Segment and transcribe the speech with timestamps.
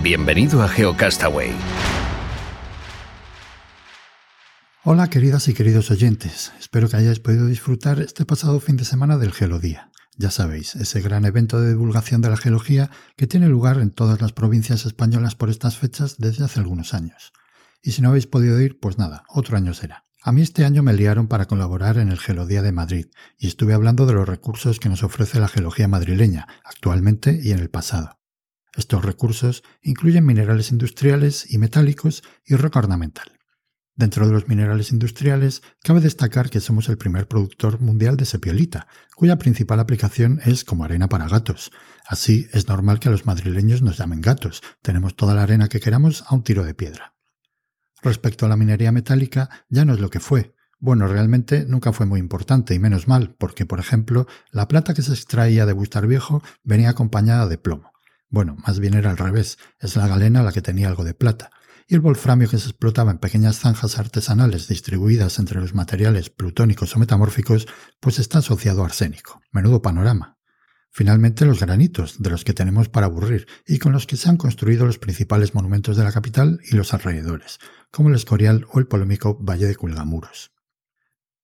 [0.00, 1.52] Bienvenido a GeoCastaway.
[4.84, 9.18] Hola queridas y queridos oyentes, espero que hayáis podido disfrutar este pasado fin de semana
[9.18, 9.90] del Geolodía.
[10.16, 14.20] Ya sabéis, ese gran evento de divulgación de la geología que tiene lugar en todas
[14.22, 17.32] las provincias españolas por estas fechas desde hace algunos años.
[17.82, 20.06] Y si no habéis podido ir, pues nada, otro año será.
[20.22, 23.06] A mí este año me liaron para colaborar en el Geolodía de Madrid
[23.38, 27.58] y estuve hablando de los recursos que nos ofrece la geología madrileña, actualmente y en
[27.58, 28.21] el pasado.
[28.74, 33.32] Estos recursos incluyen minerales industriales y metálicos y roca ornamental.
[33.94, 38.86] Dentro de los minerales industriales, cabe destacar que somos el primer productor mundial de sepiolita,
[39.14, 41.70] cuya principal aplicación es como arena para gatos.
[42.06, 45.80] Así es normal que a los madrileños nos llamen gatos, tenemos toda la arena que
[45.80, 47.14] queramos a un tiro de piedra.
[48.00, 50.54] Respecto a la minería metálica, ya no es lo que fue.
[50.80, 55.02] Bueno, realmente nunca fue muy importante y menos mal, porque por ejemplo, la plata que
[55.02, 57.91] se extraía de Bustar Viejo venía acompañada de plomo.
[58.32, 61.50] Bueno, más bien era al revés, es la galena la que tenía algo de plata,
[61.86, 66.96] y el wolframio que se explotaba en pequeñas zanjas artesanales distribuidas entre los materiales plutónicos
[66.96, 67.68] o metamórficos,
[68.00, 69.42] pues está asociado a arsénico.
[69.52, 70.38] Menudo panorama.
[70.90, 74.38] Finalmente los granitos, de los que tenemos para aburrir, y con los que se han
[74.38, 77.58] construido los principales monumentos de la capital y los alrededores,
[77.90, 80.51] como el Escorial o el polémico Valle de Culgamuros.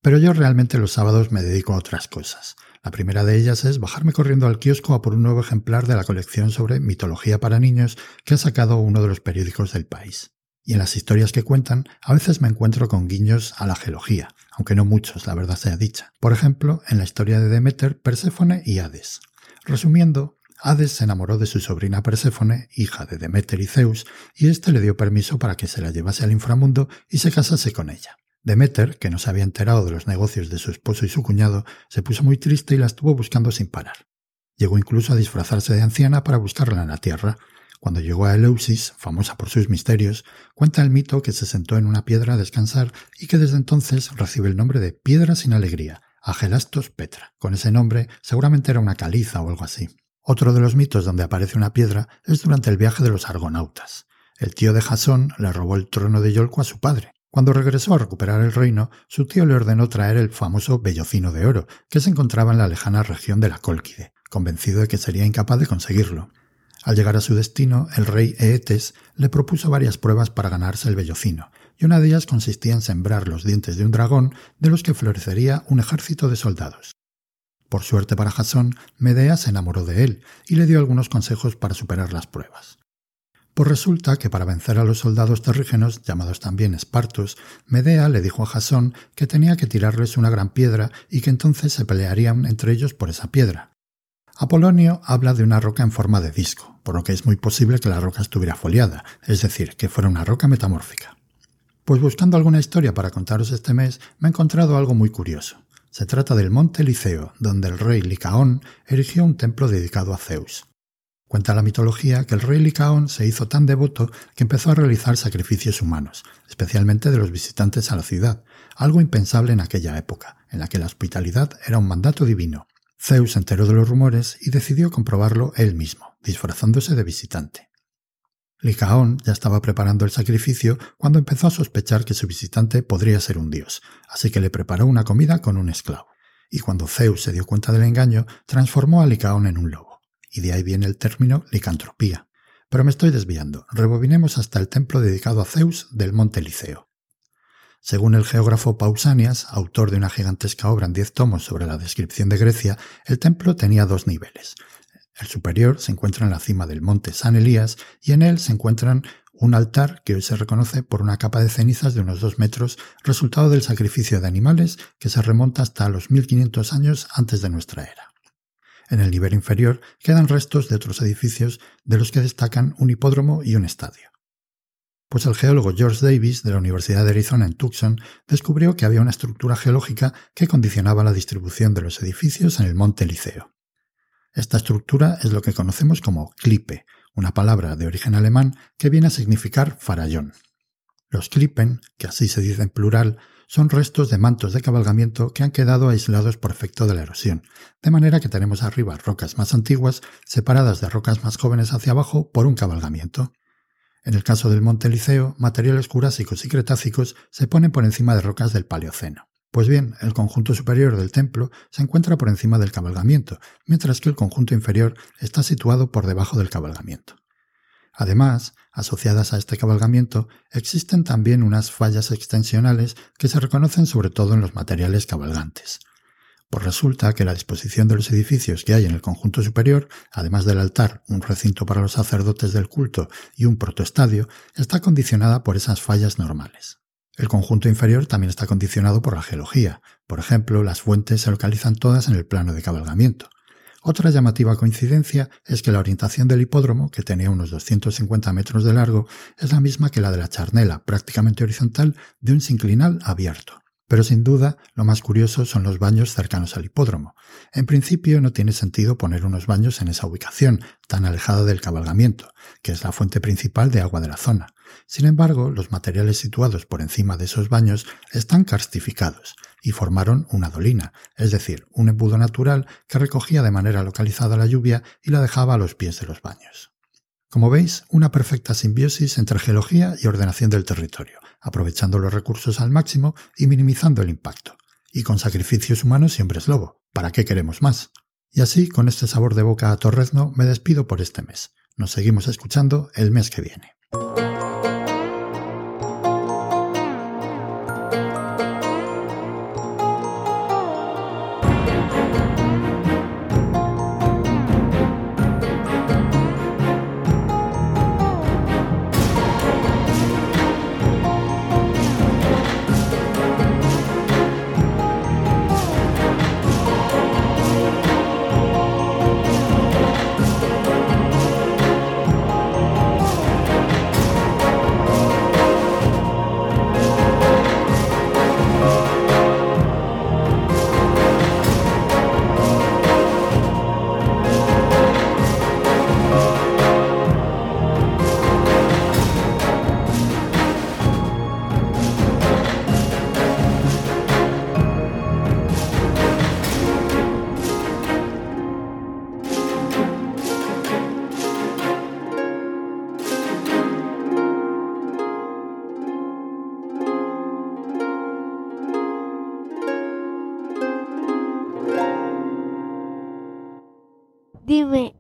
[0.01, 2.57] Pero yo realmente los sábados me dedico a otras cosas.
[2.85, 5.97] La primera de ellas es bajarme corriendo al kiosco a por un nuevo ejemplar de
[5.97, 10.31] la colección sobre mitología para niños que ha sacado uno de los periódicos del país.
[10.65, 14.29] Y en las historias que cuentan, a veces me encuentro con guiños a la geología,
[14.53, 16.13] aunque no muchos, la verdad sea dicha.
[16.21, 19.21] Por ejemplo, en la historia de Demeter, Perséfone y Hades.
[19.65, 24.71] Resumiendo, Hades se enamoró de su sobrina Perséfone, hija de Demeter y Zeus, y éste
[24.71, 28.17] le dio permiso para que se la llevase al inframundo y se casase con ella.
[28.49, 31.65] Demeter, que no se había enterado de los negocios de su esposo y su cuñado,
[31.91, 34.09] se puso muy triste y la estuvo buscando sin parar.
[34.57, 37.37] Llegó incluso a disfrazarse de anciana para buscarla en la tierra.
[37.79, 41.87] Cuando llegó a Eleusis, famosa por sus misterios, cuenta el mito que se sentó en
[41.87, 46.01] una piedra a descansar y que desde entonces recibe el nombre de Piedra sin Alegría,
[46.23, 47.35] Agelastos Petra.
[47.39, 49.91] Con ese nombre seguramente era una caliza o algo así.
[50.23, 54.07] Otro de los mitos donde aparece una piedra es durante el viaje de los argonautas.
[54.39, 57.95] El tío de Jasón le robó el trono de Yolco a su padre, cuando regresó
[57.95, 62.01] a recuperar el reino, su tío le ordenó traer el famoso vellocino de oro, que
[62.01, 65.69] se encontraba en la lejana región de la Cólquide, convencido de que sería incapaz de
[65.69, 66.31] conseguirlo.
[66.83, 70.97] Al llegar a su destino, el rey Eetes le propuso varias pruebas para ganarse el
[70.97, 74.83] vellocino, y una de ellas consistía en sembrar los dientes de un dragón de los
[74.83, 76.97] que florecería un ejército de soldados.
[77.69, 81.75] Por suerte para Jasón, Medea se enamoró de él y le dio algunos consejos para
[81.75, 82.79] superar las pruebas.
[83.59, 87.37] Pues resulta que para vencer a los soldados terrígenos, llamados también espartos,
[87.67, 91.73] Medea le dijo a Jasón que tenía que tirarles una gran piedra y que entonces
[91.73, 93.73] se pelearían entre ellos por esa piedra.
[94.37, 97.81] Apolonio habla de una roca en forma de disco, por lo que es muy posible
[97.81, 101.17] que la roca estuviera foliada, es decir, que fuera una roca metamórfica.
[101.85, 105.57] Pues buscando alguna historia para contaros este mes, me he encontrado algo muy curioso.
[105.91, 110.68] Se trata del monte Liceo, donde el rey Licaón erigió un templo dedicado a Zeus.
[111.29, 115.19] Cuenta la mitología que el rey Licaón se hizo tan devoto que empezó a realizar
[115.19, 118.45] sacrificios humanos, especialmente de los visitantes a la ciudad,
[118.75, 122.67] algo impensable en aquella época, en la que la hospitalidad era un mandato divino.
[122.99, 127.69] Zeus se enteró de los rumores y decidió comprobarlo él mismo, disfrazándose de visitante.
[128.61, 133.37] Licaón ya estaba preparando el sacrificio cuando empezó a sospechar que su visitante podría ser
[133.37, 136.07] un dios, así que le preparó una comida con un esclavo.
[136.51, 139.88] Y cuando Zeus se dio cuenta del engaño, transformó a Licaón en un lobo
[140.31, 142.29] y de ahí viene el término licantropía.
[142.69, 143.67] Pero me estoy desviando.
[143.71, 146.89] Rebobinemos hasta el templo dedicado a Zeus del monte Liceo.
[147.81, 152.29] Según el geógrafo Pausanias, autor de una gigantesca obra en diez tomos sobre la descripción
[152.29, 152.77] de Grecia,
[153.07, 154.57] el templo tenía dos niveles.
[155.19, 158.53] El superior se encuentra en la cima del monte San Elías y en él se
[158.53, 162.39] encuentran un altar que hoy se reconoce por una capa de cenizas de unos dos
[162.39, 167.51] metros, resultado del sacrificio de animales que se remonta hasta los 1500 años antes de
[167.51, 168.13] nuestra era.
[168.89, 173.43] En el nivel inferior quedan restos de otros edificios de los que destacan un hipódromo
[173.43, 174.09] y un estadio.
[175.09, 179.01] Pues el geólogo George Davis de la Universidad de Arizona en Tucson descubrió que había
[179.01, 183.55] una estructura geológica que condicionaba la distribución de los edificios en el monte Liceo.
[184.35, 189.07] Esta estructura es lo que conocemos como clipe, una palabra de origen alemán que viene
[189.07, 190.35] a significar farallón.
[191.09, 193.19] Los klippen, que así se dice en plural,
[193.49, 197.43] son restos de mantos de cabalgamiento que han quedado aislados por efecto de la erosión,
[197.83, 202.31] de manera que tenemos arriba rocas más antiguas separadas de rocas más jóvenes hacia abajo
[202.31, 203.33] por un cabalgamiento.
[204.05, 208.21] En el caso del Monte Liceo, materiales jurásicos y cretácicos se ponen por encima de
[208.21, 209.29] rocas del Paleoceno.
[209.51, 214.11] Pues bien, el conjunto superior del templo se encuentra por encima del cabalgamiento, mientras que
[214.11, 217.17] el conjunto inferior está situado por debajo del cabalgamiento.
[218.01, 224.35] Además, asociadas a este cabalgamiento, existen también unas fallas extensionales que se reconocen sobre todo
[224.35, 225.81] en los materiales cabalgantes.
[226.49, 230.45] Pues resulta que la disposición de los edificios que hay en el conjunto superior, además
[230.45, 235.57] del altar, un recinto para los sacerdotes del culto y un protoestadio, está condicionada por
[235.57, 236.79] esas fallas normales.
[237.17, 239.83] El conjunto inferior también está condicionado por la geología.
[240.07, 243.29] Por ejemplo, las fuentes se localizan todas en el plano de cabalgamiento.
[243.83, 248.73] Otra llamativa coincidencia es que la orientación del hipódromo, que tenía unos 250 metros de
[248.73, 249.07] largo,
[249.39, 253.63] es la misma que la de la charnela, prácticamente horizontal, de un sinclinal abierto.
[253.87, 257.15] Pero sin duda, lo más curioso son los baños cercanos al hipódromo.
[257.53, 262.31] En principio no tiene sentido poner unos baños en esa ubicación, tan alejada del cabalgamiento,
[262.63, 264.49] que es la fuente principal de agua de la zona.
[264.87, 270.51] Sin embargo, los materiales situados por encima de esos baños están karstificados y formaron una
[270.51, 275.21] dolina, es decir, un embudo natural que recogía de manera localizada la lluvia y la
[275.21, 276.73] dejaba a los pies de los baños.
[277.31, 282.71] Como veis, una perfecta simbiosis entre geología y ordenación del territorio, aprovechando los recursos al
[282.71, 284.57] máximo y minimizando el impacto.
[284.93, 286.83] Y con sacrificios humanos siempre es lobo.
[286.95, 287.91] ¿Para qué queremos más?
[288.31, 291.53] Y así, con este sabor de boca a Torrezno, me despido por este mes.
[291.77, 294.28] Nos seguimos escuchando el mes que viene.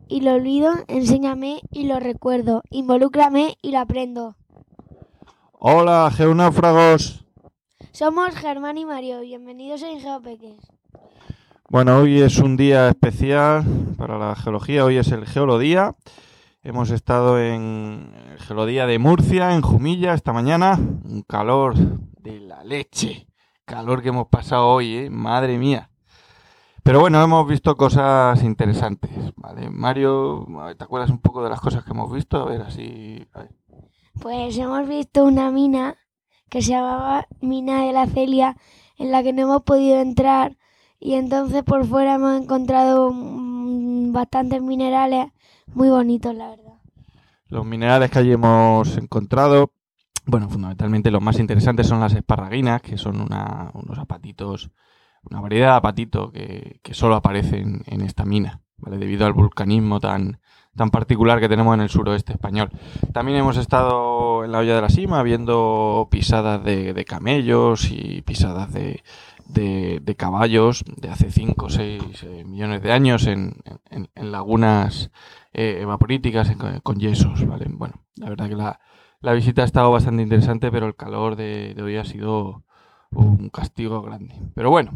[0.08, 4.36] Y lo olvido, enséñame y lo recuerdo, involúcrame y lo aprendo.
[5.52, 7.24] Hola, geonáufragos.
[7.92, 10.60] Somos Germán y Mario, bienvenidos a Geopeques.
[11.68, 13.64] Bueno, hoy es un día especial
[13.96, 15.96] para la geología, hoy es el Geolodía.
[16.62, 20.76] Hemos estado en el Geolodía de Murcia, en Jumilla, esta mañana.
[20.76, 23.26] Un calor de la leche.
[23.64, 25.10] Calor que hemos pasado hoy, ¿eh?
[25.10, 25.87] Madre mía.
[26.88, 29.68] Pero bueno, hemos visto cosas interesantes, ¿vale?
[29.68, 30.46] Mario,
[30.78, 32.40] ¿te acuerdas un poco de las cosas que hemos visto?
[32.40, 33.28] A ver, así...
[34.22, 35.98] Pues hemos visto una mina
[36.48, 38.56] que se llamaba Mina de la Celia,
[38.96, 40.56] en la que no hemos podido entrar
[40.98, 45.26] y entonces por fuera hemos encontrado mm, bastantes minerales
[45.74, 46.78] muy bonitos, la verdad.
[47.48, 49.72] Los minerales que allí hemos encontrado,
[50.24, 54.70] bueno, fundamentalmente los más interesantes son las esparraguinas, que son unos zapatitos
[55.22, 58.98] una variedad de apatito que, que solo aparece en, esta mina, ¿vale?
[58.98, 60.40] debido al vulcanismo tan,
[60.78, 62.70] tan particular que tenemos en el suroeste español.
[63.12, 68.72] También hemos estado en la olla de la cima viendo pisadas de, camellos y pisadas
[68.72, 69.02] de,
[69.48, 73.56] de, caballos de hace 5 o 6 eh, millones de años en,
[74.14, 75.10] lagunas
[75.52, 76.50] eh, evaporíticas
[76.82, 77.46] con yesos.
[77.46, 77.66] ¿vale?
[77.68, 78.80] Bueno, la verdad que la,
[79.20, 82.64] la, visita ha estado bastante interesante, pero el calor de, hoy ha sido
[83.10, 84.34] un castigo grande.
[84.54, 84.92] Pero bueno,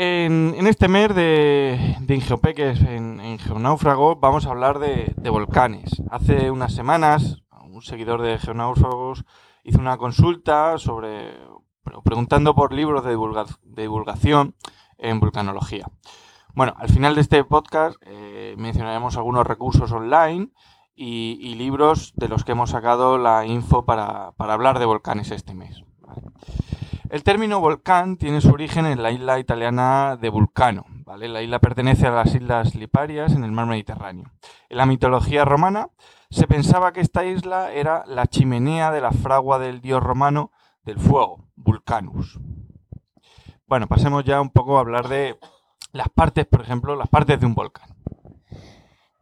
[0.00, 6.02] en, este mes de, de Ingeopeques, en, en Geonáufrago, vamos a hablar de, volcanes.
[6.08, 9.24] Hace unas semanas, un seguidor de Geonáufragos
[9.64, 11.32] hizo una consulta sobre,
[12.04, 13.18] preguntando por libros de,
[13.82, 14.54] divulgación
[14.98, 15.86] en vulcanología.
[16.54, 20.52] Bueno, al final de este podcast eh, mencionaremos algunos recursos online
[20.94, 25.82] y, libros de los que hemos sacado la info para, hablar de volcanes este mes.
[27.10, 30.84] El término volcán tiene su origen en la isla italiana de Vulcano.
[31.06, 31.28] ¿vale?
[31.28, 34.30] La isla pertenece a las islas Liparias en el mar Mediterráneo.
[34.68, 35.88] En la mitología romana
[36.30, 40.52] se pensaba que esta isla era la chimenea de la fragua del dios romano
[40.84, 42.38] del fuego, Vulcanus.
[43.66, 45.38] Bueno, pasemos ya un poco a hablar de
[45.92, 47.88] las partes, por ejemplo, las partes de un volcán.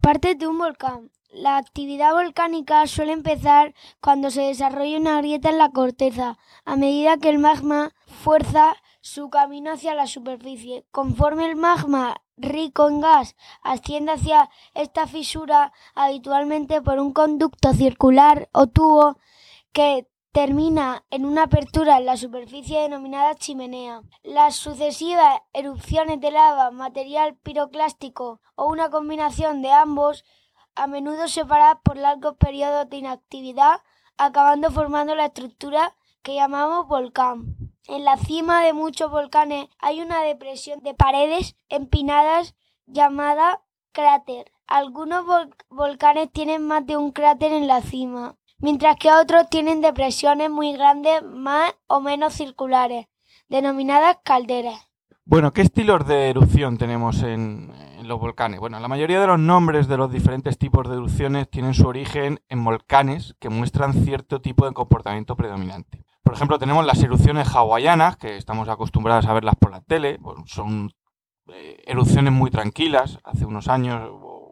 [0.00, 1.10] Partes de un volcán.
[1.36, 7.18] La actividad volcánica suele empezar cuando se desarrolla una grieta en la corteza, a medida
[7.18, 10.86] que el magma fuerza su camino hacia la superficie.
[10.90, 18.48] Conforme el magma rico en gas asciende hacia esta fisura, habitualmente por un conducto circular
[18.52, 19.18] o tubo
[19.72, 24.00] que termina en una apertura en la superficie denominada chimenea.
[24.22, 30.24] Las sucesivas erupciones de lava, material piroclástico o una combinación de ambos,
[30.76, 33.80] a menudo separadas por largos periodos de inactividad,
[34.16, 37.56] acabando formando la estructura que llamamos volcán.
[37.88, 42.54] En la cima de muchos volcanes hay una depresión de paredes empinadas
[42.86, 44.52] llamada cráter.
[44.66, 45.24] Algunos
[45.68, 50.72] volcanes tienen más de un cráter en la cima mientras que otros tienen depresiones muy
[50.72, 53.06] grandes, más o menos circulares,
[53.48, 54.86] denominadas calderas.
[55.24, 57.72] Bueno, ¿qué estilos de erupción tenemos en,
[58.06, 58.60] los volcanes?
[58.60, 62.40] Bueno, la mayoría de los nombres de los diferentes tipos de erupciones tienen su origen
[62.48, 66.04] en volcanes que muestran cierto tipo de comportamiento predominante.
[66.22, 70.18] Por ejemplo, tenemos las erupciones hawaianas, que estamos acostumbrados a verlas por la tele.
[70.46, 70.90] son
[71.48, 73.18] eh, erupciones muy tranquilas.
[73.22, 74.10] Hace unos años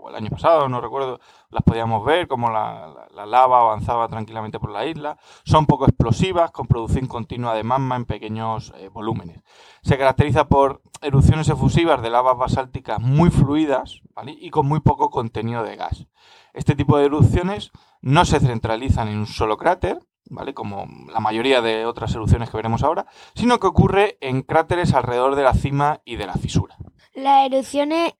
[0.08, 1.20] el año pasado, no recuerdo,
[1.50, 5.18] las podíamos ver, como la, lava avanzaba tranquilamente por la isla.
[5.44, 9.40] Son poco explosivas, con producción continua de magma en pequeños eh, volúmenes.
[9.82, 15.62] Se caracteriza por erupciones efusivas de lavas basálticas muy fluidas y con muy poco contenido
[15.62, 16.06] de gas.
[16.52, 19.98] Este tipo de erupciones no se centralizan en un solo cráter,
[20.30, 20.54] ¿vale?
[20.54, 25.36] Como la mayoría de otras erupciones que veremos ahora, sino que ocurre en cráteres alrededor
[25.36, 26.76] de la cima y de la fisura.
[27.14, 28.14] Las erupciones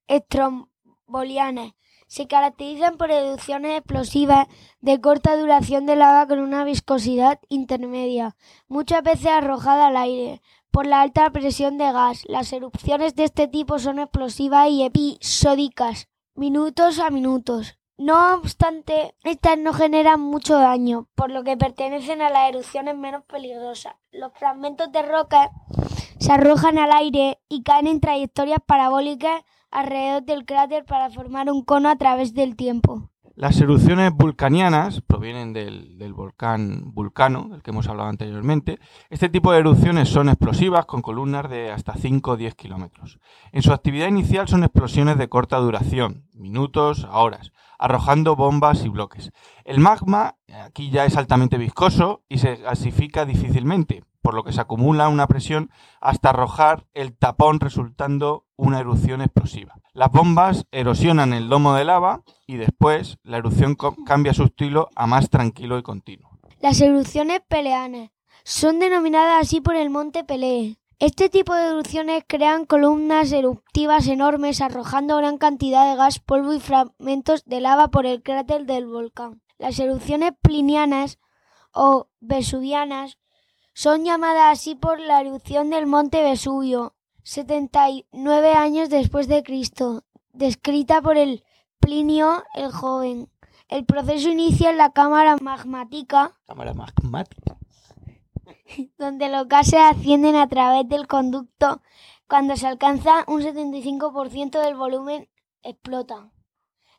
[1.05, 1.75] estrombolianas
[2.07, 4.47] se caracterizan por erupciones explosivas
[4.81, 8.37] de corta duración de lava con una viscosidad intermedia,
[8.69, 12.25] muchas veces arrojada al aire por la alta presión de gas.
[12.27, 17.79] Las erupciones de este tipo son explosivas y episódicas, minutos a minutos.
[17.97, 23.25] No obstante, estas no generan mucho daño, por lo que pertenecen a las erupciones menos
[23.25, 23.95] peligrosas.
[24.11, 25.51] Los fragmentos de roca
[26.19, 29.43] se arrojan al aire y caen en trayectorias parabólicas
[29.75, 33.11] alrededor del cráter para formar un cono a través del tiempo.
[33.37, 38.79] Las erupciones vulcanianas provienen del, volcán Vulcano, del que hemos hablado anteriormente.
[39.11, 43.19] Este tipo de erupciones son explosivas con columnas de hasta 5 o 10 kilómetros.
[43.51, 48.89] En su actividad inicial son explosiones de corta duración, minutos a horas, arrojando bombas y
[48.89, 49.33] bloques.
[49.65, 54.61] El magma aquí ya es altamente viscoso y se gasifica difícilmente, por lo que se
[54.63, 59.75] acumula una presión hasta arrojar el tapón resultando una erupción explosiva.
[59.93, 63.77] Las bombas erosionan el domo de lava y después la erupción
[64.07, 66.31] cambia su estilo a más tranquilo y continuo.
[66.61, 68.13] Las erupciones peleanas
[68.45, 70.79] son denominadas así por el monte Pelee.
[70.99, 76.61] Este tipo de erupciones crean columnas eruptivas enormes arrojando gran cantidad de gas, polvo y
[76.61, 79.43] fragmentos de lava por el cráter del volcán.
[79.59, 81.19] Las erupciones plinianas
[81.75, 83.19] o vesuvianas
[83.75, 91.03] son llamadas así por la erupción del monte Vesubio, 79 años después de Cristo, descrita
[91.03, 91.45] por el
[91.81, 93.29] Plinio el Joven.
[93.69, 97.59] El proceso inicia en la cámara magmática, cámara magmática,
[98.99, 101.83] donde los gases ascienden a través del conducto.
[102.29, 105.29] Cuando se alcanza un 75% del volumen,
[105.63, 106.31] explota.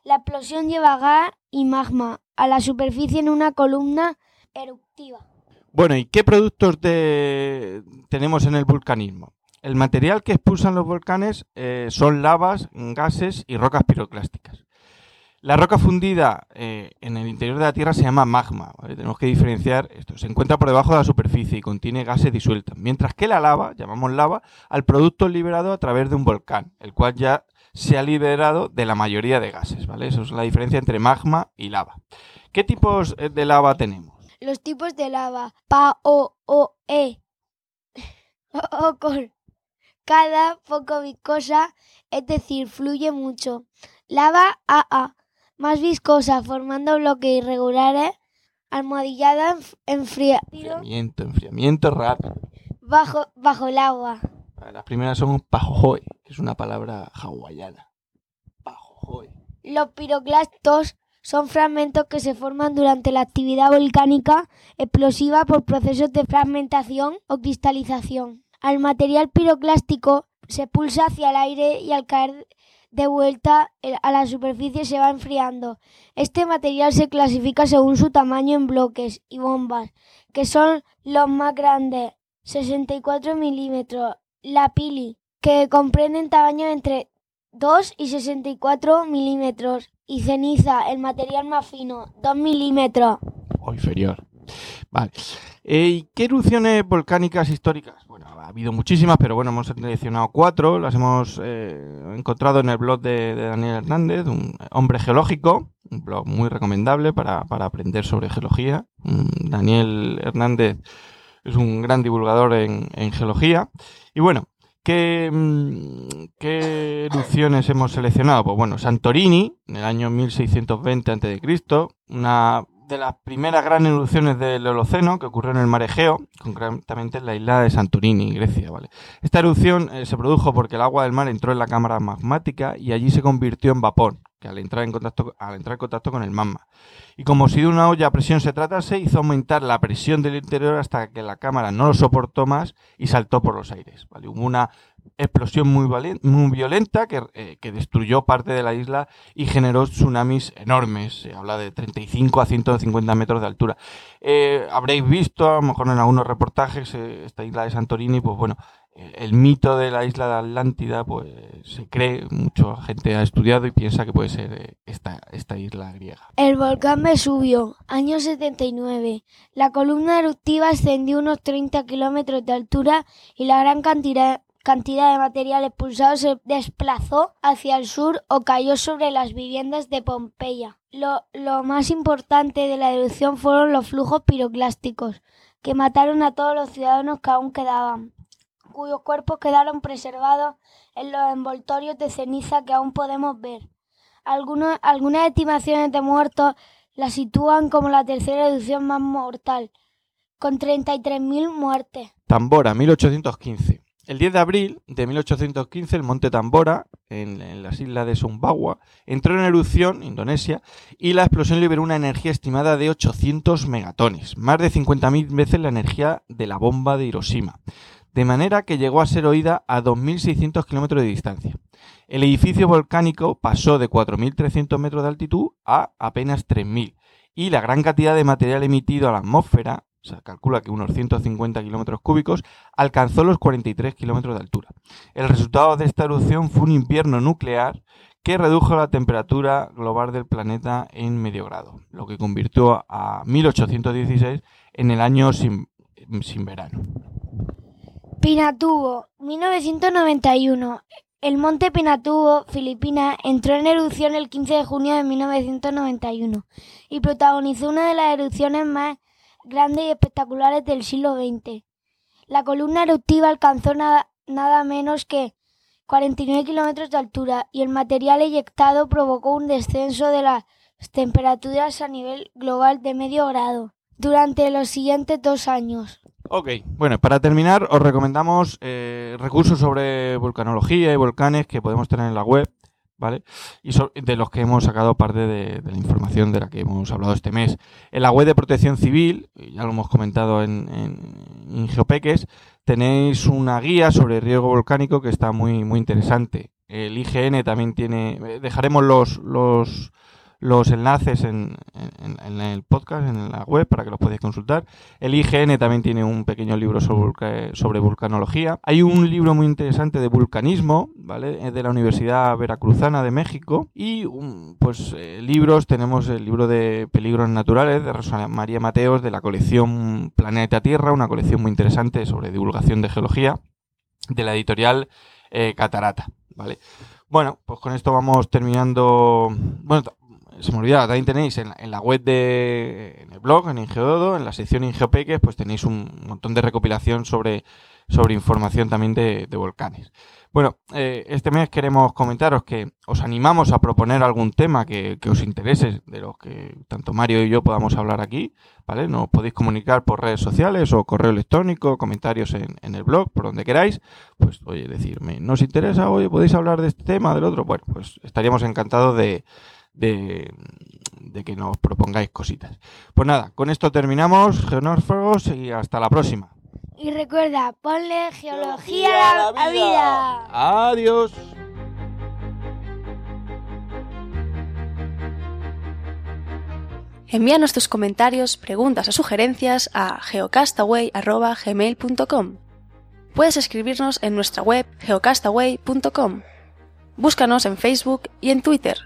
[0.04, 4.18] La explosión lleva gas y magma a la superficie en una columna
[4.52, 5.26] eruptiva.
[5.76, 9.34] Bueno, ¿y qué productos tenemos en el vulcanismo?
[9.60, 14.64] El material que expulsan los volcanes eh, son lavas, gases y rocas piroclásticas.
[15.42, 18.72] La roca fundida eh, en el interior de la Tierra se llama magma.
[18.86, 20.16] Tenemos que diferenciar esto.
[20.16, 22.78] Se encuentra por debajo de la superficie y contiene gases disueltos.
[22.78, 26.94] Mientras que la lava, llamamos lava, al producto liberado a través de un volcán, el
[26.94, 29.86] cual ya se ha liberado de la mayoría de gases.
[29.86, 30.06] ¿vale?
[30.06, 31.96] Esa es la diferencia entre magma y lava.
[32.50, 34.15] ¿Qué tipos eh, de lava tenemos?
[34.40, 35.54] Los tipos de lava.
[35.68, 37.22] Pa, o, o, e.
[38.72, 39.32] O, con
[40.06, 41.74] cada poco viscosa,
[42.10, 43.66] es decir, fluye mucho.
[44.08, 45.16] Lava AA,
[45.58, 48.12] más viscosa, formando bloques irregulares,
[48.70, 52.34] almohadillada, enfriamiento, enfriamiento, enfriamiento rápido.
[52.80, 54.20] Bajo, bajo el agua.
[54.72, 57.90] Las primeras son pajojoy, que es una palabra hawaiana.
[58.62, 59.30] Pajojoy.
[59.64, 66.24] Los piroclastos son fragmentos que se forman durante la actividad volcánica explosiva por procesos de
[66.24, 68.44] fragmentación o cristalización.
[68.60, 72.46] Al material piroclástico se pulsa hacia el aire y al caer
[72.92, 75.80] de vuelta a la superficie se va enfriando.
[76.14, 79.90] Este material se clasifica según su tamaño en bloques y bombas,
[80.32, 82.12] que son los más grandes,
[82.44, 87.10] 64 milímetros, la pili, que comprenden tamaños entre
[87.58, 93.18] 2 y 64 milímetros, y ceniza, el material más fino, 2 milímetros.
[93.60, 94.24] O inferior.
[94.90, 95.10] Vale.
[95.64, 98.06] Eh, ¿Y qué erupciones volcánicas históricas?
[98.06, 100.78] Bueno, ha habido muchísimas, pero bueno, hemos seleccionado cuatro.
[100.78, 106.26] Las hemos eh, encontrado en el blog de, Daniel Hernández, un hombre geológico, un blog
[106.26, 108.86] muy recomendable para, aprender sobre geología.
[109.02, 110.76] Daniel Hernández
[111.42, 113.70] es un gran divulgador en, geología.
[114.14, 114.48] Y bueno,
[114.86, 118.44] ¿Qué, mm, ¿Qué, erupciones hemos seleccionado?
[118.44, 121.40] Pues bueno, Santorini, en el año 1620 a.C.,
[122.08, 127.18] una de las primeras grandes erupciones del Holoceno que ocurrió en el mar Egeo, concretamente
[127.18, 128.70] en la isla de Santorini, Grecia.
[128.70, 128.88] ¿vale?
[129.22, 132.76] Esta erupción eh, se produjo porque el agua del mar entró en la cámara magmática
[132.78, 136.10] y allí se convirtió en vapor, que al entrar en contacto, al entrar en contacto
[136.10, 136.66] con el magma.
[137.16, 140.36] Y como si de una olla a presión se tratase, hizo aumentar la presión del
[140.36, 144.06] interior hasta que la cámara no lo soportó más y saltó por los aires.
[144.10, 144.28] ¿vale?
[144.28, 144.70] Hubo una
[145.18, 145.88] explosión muy,
[146.22, 151.22] muy violenta eh, que, destruyó parte de la isla y generó tsunamis enormes.
[151.22, 153.76] Se habla de 35 a 150 metros de altura.
[154.20, 158.36] Eh, habréis visto, a lo mejor en algunos reportajes, eh, esta isla de Santorini, pues
[158.36, 158.56] bueno,
[159.14, 161.28] el mito de la isla de Atlántida, pues
[161.64, 166.30] se cree, mucha gente ha estudiado y piensa que puede ser esta, esta isla griega.
[166.36, 169.24] El volcán Vesubio, año 79.
[169.52, 175.18] La columna eruptiva ascendió unos 30 kilómetros de altura y la gran cantidad cantidad de
[175.18, 180.80] material expulsado se desplazó hacia el sur o cayó sobre las viviendas de Pompeya.
[180.90, 185.22] Lo, más importante de la erupción fueron los flujos piroclásticos,
[185.62, 188.12] que mataron a todos los ciudadanos que aún quedaban,
[188.76, 190.56] cuyos cuerpos quedaron preservados
[190.94, 193.62] en los envoltorios de ceniza que aún podemos ver.
[194.22, 196.54] algunas estimaciones de muertos
[196.92, 199.70] la sitúan como la tercera erupción más mortal,
[200.38, 202.10] con 33.000 muertes.
[202.26, 203.82] Tambora, 1815.
[204.06, 209.34] El 10 de abril de 1815, el monte Tambora, en, las islas de Sumbawa, entró
[209.34, 210.62] en erupción, Indonesia,
[210.96, 215.70] y la explosión liberó una energía estimada de 800 megatones, más de 50.000 veces la
[215.70, 217.58] energía de la bomba de Hiroshima,
[218.16, 221.54] de manera que llegó a ser oída a 2.600 kilómetros de distancia.
[222.08, 226.96] El edificio volcánico pasó de 4.300 metros de altitud a apenas 3.000,
[227.34, 231.62] y la gran cantidad de material emitido a la atmósfera se calcula que unos 150
[231.62, 232.42] kilómetros cúbicos,
[232.74, 234.70] alcanzó los 43 kilómetros de altura.
[235.12, 237.82] El resultado de esta erupción fue un invierno nuclear
[238.22, 244.42] que redujo la temperatura global del planeta en medio grado, lo que convirtió a 1816
[244.72, 245.68] en el año sin,
[246.22, 246.80] sin verano.
[248.20, 250.82] Pinatubo, 1991.
[251.20, 256.46] El monte Pinatubo, Filipinas, entró en erupción el 15 de junio de 1991
[256.88, 258.98] y protagonizó una de las erupciones más
[259.44, 261.64] grandes y espectaculares del siglo XX.
[262.26, 265.34] La columna eruptiva alcanzó nada, nada menos que
[265.86, 270.44] 49 kilómetros de altura y el material eyectado provocó un descenso de las
[270.90, 276.00] temperaturas a nivel global de medio grado durante los siguientes dos años.
[276.28, 282.06] Ok, bueno, para terminar os recomendamos eh, recursos sobre volcanología y volcanes que podemos tener
[282.06, 282.48] en la web
[282.98, 283.22] ¿vale?
[283.62, 287.12] Y de los que hemos sacado parte de, la información de la que hemos hablado
[287.12, 287.56] este mes.
[287.90, 290.68] En la web de Protección Civil, ya lo hemos comentado en,
[291.48, 292.26] en, Geopeques,
[292.64, 296.50] tenéis una guía sobre riesgo volcánico que está muy, muy interesante.
[296.68, 299.92] El IGN también tiene, dejaremos los, los
[300.38, 301.56] los enlaces en,
[302.40, 304.64] el podcast, en la web, para que los podáis consultar.
[305.00, 308.58] El IGN también tiene un pequeño libro sobre, sobre vulcanología.
[308.62, 311.46] Hay un libro muy interesante de vulcanismo, ¿vale?
[311.46, 313.70] Es de la Universidad Veracruzana de México.
[313.74, 314.06] Y,
[314.58, 319.20] pues, eh, libros, tenemos el libro de Peligros Naturales de Rosa María Mateos, de la
[319.20, 323.40] colección Planeta Tierra, una colección muy interesante sobre divulgación de geología,
[324.08, 324.88] de la editorial
[325.30, 326.58] eh, Catarata, ¿vale?
[327.08, 329.28] Bueno, pues con esto vamos terminando.
[329.62, 329.84] Bueno,
[330.40, 334.24] se me olvidaba, también tenéis en, la web de, en el blog, en Ingeodo, en
[334.24, 337.44] la sección Ingeopeques, pues tenéis un montón de recopilación sobre,
[337.88, 339.92] sobre información también de, volcanes.
[340.32, 345.22] Bueno, eh, este mes queremos comentaros que os animamos a proponer algún tema que, os
[345.22, 348.34] interese, de los que tanto Mario y yo podamos hablar aquí,
[348.66, 348.86] ¿vale?
[348.86, 353.24] Nos podéis comunicar por redes sociales o correo electrónico, comentarios en, en el blog, por
[353.26, 353.80] donde queráis.
[354.18, 355.88] Pues, oye, decirme, ¿nos interesa?
[355.88, 357.44] Oye, ¿podéis hablar de este tema, del otro?
[357.44, 359.24] Bueno, pues estaríamos encantados de
[359.76, 360.32] de,
[361.00, 362.58] de que nos propongáis cositas.
[362.94, 366.30] Pues nada, con esto terminamos, geonófagos, y hasta la próxima.
[366.78, 370.68] Y recuerda, ponle geología a la vida.
[370.68, 371.12] Adiós.
[377.08, 382.36] Envíanos tus comentarios, preguntas o sugerencias a geocastaway.gmail.com.
[383.14, 386.22] Puedes escribirnos en nuestra web geocastaway.com.
[386.96, 388.85] Búscanos en Facebook y en Twitter.